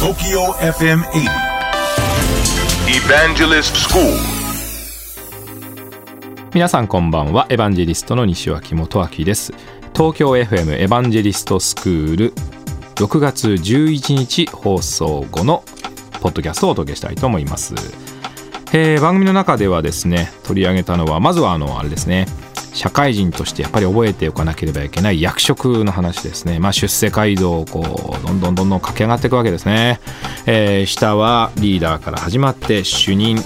[0.00, 1.28] TOKYO FM 80.
[2.88, 4.16] Evangelist School.
[6.54, 9.52] 皆さんこんばんはエヴァンジェリストの西脇元明です
[9.94, 12.32] 東京 FM エヴァンジェリストスクール
[12.94, 15.64] 6月11日放送後の
[16.22, 17.74] ポッドキャストをお届けしたいと思います、
[18.72, 22.24] えー番組の中ではですね取り上げたのはまずはあのあれですね
[22.72, 30.00] 社会人としてやっぱり覚えておかなければいけない役職の話ですね、まあ、出世街道をこうどんどんどんどん駆け上がっていくわけですね、
[30.46, 33.38] えー下はリーダーから始まって主任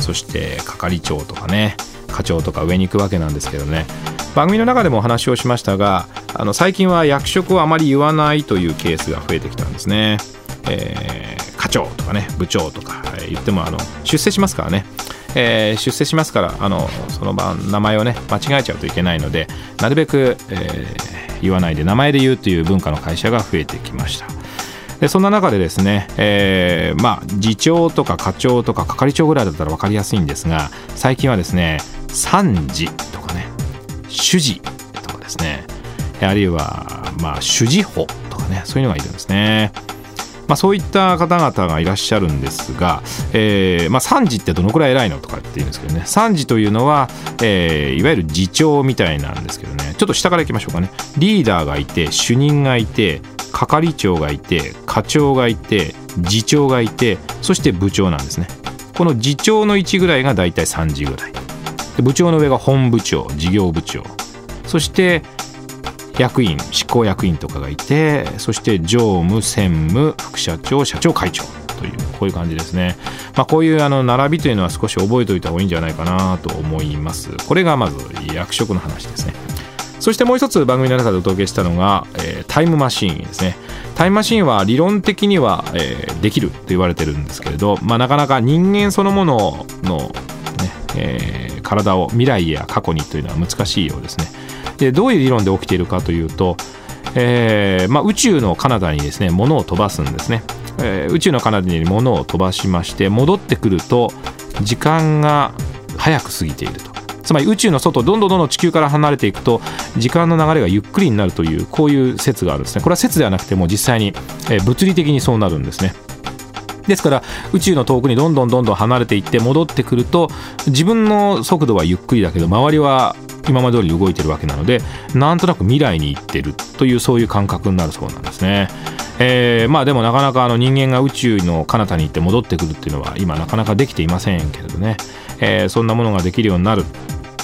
[0.00, 1.76] そして係長とかね
[2.08, 3.86] 課長とか上に行くわけなんですけどね。
[4.34, 10.18] 番組の中でもお話をしましたがあの最近は役職をあまり言わないというケースが増えてきたんですね、
[10.70, 14.84] えー課長とかね部長とか言ってもあの出世しますからね。
[15.34, 19.46] えー出世しますからあのその場名前をね間違えちゃうといけないので
[19.80, 24.26] なるべく、えー言わないで名前で言うという文化の会社が増えてきました。
[25.00, 33.46] でそんな中でですね、えーまあ次長とか課長とか係長ぐらいだったら分かりやすいんですが最近はですね参事とかね
[34.08, 35.64] 主事とかですね
[36.20, 39.72] あるいはまあ主事法とかねそういうのがいるんですね。
[40.52, 46.02] まあ、そういった方々がいらっしゃるんですが、えーまあ、参事ってどのくらい偉いのとかって言うんですけどね。
[46.04, 47.08] 参事というのは、
[47.42, 49.94] えーいわゆる次長みたいなんですけどね。
[49.96, 50.90] ちょっと下からいきましょうかね。
[51.16, 58.46] リーダーがいて主任がいて係長がいて課長がいて次長がいてそして部長なんですね。
[58.98, 61.32] この次長の位置ぐらいがだいたい3時ぐらい。
[62.02, 64.04] 部長の上が本部長事業部長。
[64.66, 65.22] そして
[66.18, 71.44] 役員執行役員とかがいてそして常務専務副社長社長会長
[71.78, 72.96] というこういう感じですね、
[73.36, 77.36] まあ、こういうあの並びというのは少し覚えておいた方がいいんじゃないかなと思います。
[77.48, 77.98] これがまず
[78.32, 79.34] 役職の話ですね。
[79.98, 83.56] そしてもう一つ番組の中でお届けしたのが、えータイムマシーンですね。
[83.94, 90.12] タイムマシーンは理論的には、えーできると言われてるんですけれど、まあ、なかなか人間そのものの、ね
[90.96, 94.26] えー体を未来や過去にというのは難しいようですね。
[94.78, 96.56] でどういう理論で起きているかというと、
[97.14, 100.42] えーまあ、宇宙の彼方にですね物を飛ばすんですね、
[100.82, 104.12] えー宇宙の彼方に物を飛ばしまして戻ってくると
[104.62, 105.52] 時間が
[105.98, 106.92] 早く過ぎていると。
[107.22, 109.60] つまり宇宙の外どんどんどんどん地球から離れていくと
[109.96, 112.82] 時間の流れがゆっくりになるというこういう説があるんですね。
[112.82, 114.08] これは説ではなくてもう実際に、
[114.50, 115.94] えー物理的にそうなるんですね。
[116.86, 117.22] ですから
[117.52, 120.28] 宇宙の遠くにどんどんどんどん離れていって戻ってくると
[120.66, 123.14] 自分の速度はゆっくりだけど周りは
[123.48, 124.80] 今まで通り動いてるわけなので
[125.14, 128.68] なんとなく未来に行ってるというそういう感覚になるそうなんですね。
[129.18, 134.96] えーまあでもなかなかあの人間が宇宙の彼方に行って戻ってくるっていうのは今なかなかできていませんけれどね、
[135.40, 136.84] えーそんなものができるようになる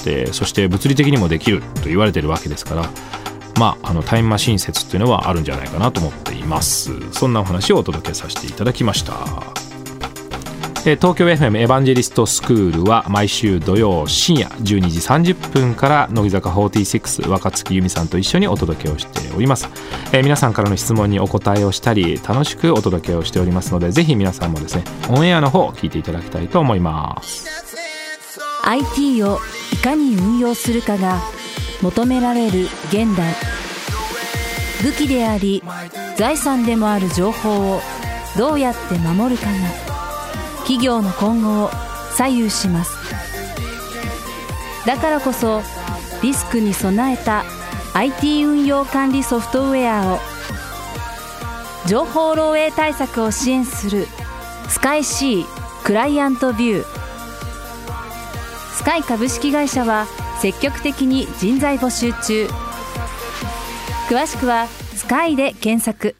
[0.03, 2.89] でそして物理的にもできると言われてるわけですから
[3.59, 7.11] まあ、あのタイムマシン説っていうのはあるんじゃないかなと思っています。
[7.11, 9.48] そんなお話をお届けさせていただきました。
[10.85, 19.67] え東京 FM エヴァンジェリストスクールは毎週土曜深夜12時30分から乃木坂46若月由美さんと一緒にお届けをしております、
[20.13, 27.47] えー皆さんからの質問にお答えをしたり楽しくお届けをしておりますのでぜひ皆さんもですねオンエアの方を聞いていただきたいと思います。
[28.63, 29.39] IT を
[29.73, 31.19] いかに運用するかが
[31.81, 33.33] 求められる現代。
[34.83, 35.61] 武器であり
[36.15, 37.81] 財産でもある情報を
[38.37, 39.98] どうやって守るかが
[40.69, 41.69] 企業の今後を
[42.15, 42.95] 左右します。
[44.85, 45.63] だからこそ
[46.21, 47.43] リスクに備えた
[47.95, 50.19] IT 運用管理ソフトウェアを
[51.87, 54.05] 情報漏洩対策を支援する
[54.67, 55.43] スカイ C
[55.83, 56.85] クライアントビュー。
[58.75, 60.05] スカイ株式会社は
[60.39, 62.47] 積極的に人材募集中。
[64.07, 66.15] 詳しくは「スカイで検索。